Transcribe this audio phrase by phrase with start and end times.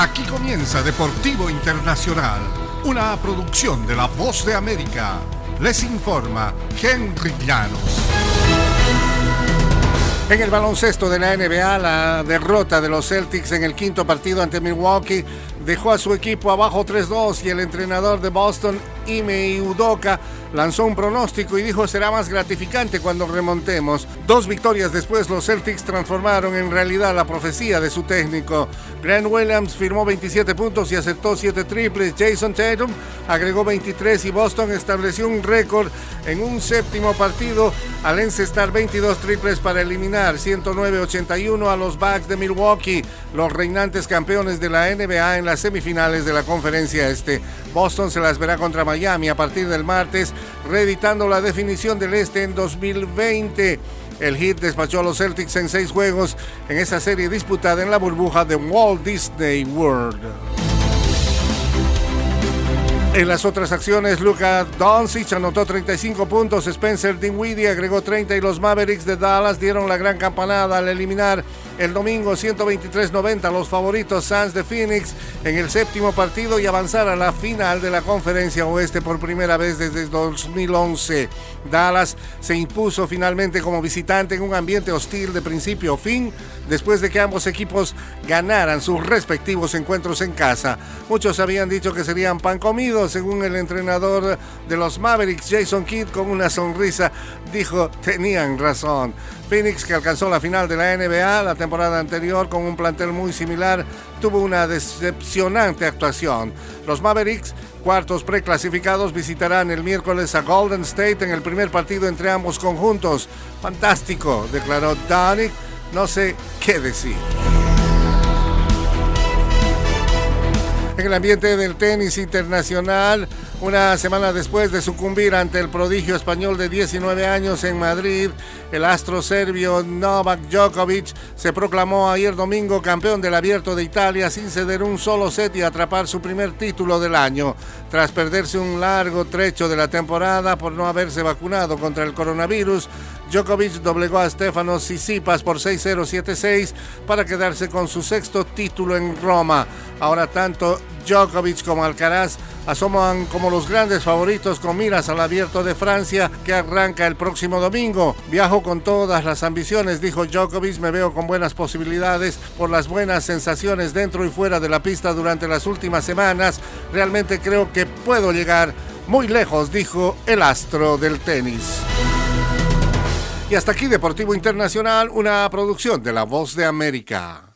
[0.00, 2.38] Aquí comienza Deportivo Internacional,
[2.84, 5.16] una producción de La Voz de América.
[5.60, 7.98] Les informa Henry Llanos.
[10.30, 14.40] En el baloncesto de la NBA, la derrota de los Celtics en el quinto partido
[14.40, 15.24] ante Milwaukee
[15.64, 20.20] dejó a su equipo abajo 3-2 y el entrenador de Boston, Ime Udoka,
[20.52, 24.06] lanzó un pronóstico y dijo será más gratificante cuando remontemos.
[24.26, 28.68] Dos victorias después los Celtics transformaron en realidad la profecía de su técnico.
[29.02, 32.14] Grant Williams firmó 27 puntos y aceptó 7 triples.
[32.18, 32.90] Jason Tatum
[33.28, 35.88] agregó 23 y Boston estableció un récord
[36.26, 37.72] en un séptimo partido
[38.04, 44.60] al encestar 22 triples para eliminar 109-81 a los Bucks de Milwaukee, los reinantes campeones
[44.60, 47.40] de la NBA en la semifinales de la conferencia este.
[47.74, 50.32] Boston se las verá contra Miami a partir del martes,
[50.68, 53.80] reeditando la definición del este en 2020.
[54.20, 56.36] El Heat despachó a los Celtics en seis juegos
[56.68, 60.20] en esa serie disputada en la burbuja de Walt Disney World.
[63.14, 68.60] En las otras acciones, Luka Doncic anotó 35 puntos, Spencer Dinwiddie agregó 30 y los
[68.60, 71.42] Mavericks de Dallas dieron la gran campanada al eliminar
[71.78, 77.16] el domingo 123-90 los favoritos Suns de Phoenix en el séptimo partido y avanzar a
[77.16, 81.28] la final de la conferencia oeste por primera vez desde 2011.
[81.70, 86.32] Dallas se impuso finalmente como visitante en un ambiente hostil de principio a fin
[86.68, 87.94] después de que ambos equipos
[88.26, 90.78] ganaran sus respectivos encuentros en casa.
[91.08, 94.36] Muchos habían dicho que serían pan comido, según el entrenador
[94.68, 97.10] de los Mavericks, Jason Kidd, con una sonrisa,
[97.52, 99.14] dijo, tenían razón.
[99.48, 103.32] Phoenix, que alcanzó la final de la NBA la temporada anterior con un plantel muy
[103.32, 103.84] similar,
[104.20, 106.52] tuvo una decepcionante actuación.
[106.86, 112.30] Los Mavericks, cuartos preclasificados, visitarán el miércoles a Golden State en el primer partido entre
[112.30, 113.28] ambos conjuntos.
[113.62, 115.52] Fantástico, declaró Danik.
[115.92, 117.16] No sé qué decir.
[120.98, 123.28] En el ambiente del tenis internacional,
[123.60, 128.30] una semana después de sucumbir ante el prodigio español de 19 años en Madrid,
[128.72, 134.50] el astro serbio Novak Djokovic se proclamó ayer domingo campeón del Abierto de Italia sin
[134.50, 137.54] ceder un solo set y atrapar su primer título del año,
[137.92, 142.88] tras perderse un largo trecho de la temporada por no haberse vacunado contra el coronavirus.
[143.30, 146.72] Djokovic doblegó a Stefano Tsitsipas por 6-0-7-6
[147.06, 149.66] para quedarse con su sexto título en Roma.
[150.00, 152.36] Ahora tanto Djokovic como Alcaraz
[152.66, 157.60] asoman como los grandes favoritos con miras al abierto de Francia que arranca el próximo
[157.60, 158.14] domingo.
[158.30, 163.24] Viajo con todas las ambiciones, dijo Djokovic, me veo con buenas posibilidades por las buenas
[163.24, 166.60] sensaciones dentro y fuera de la pista durante las últimas semanas.
[166.92, 168.74] Realmente creo que puedo llegar
[169.06, 171.80] muy lejos, dijo el astro del tenis.
[173.50, 177.48] Y hasta aquí Deportivo Internacional, una producción de La Voz de América.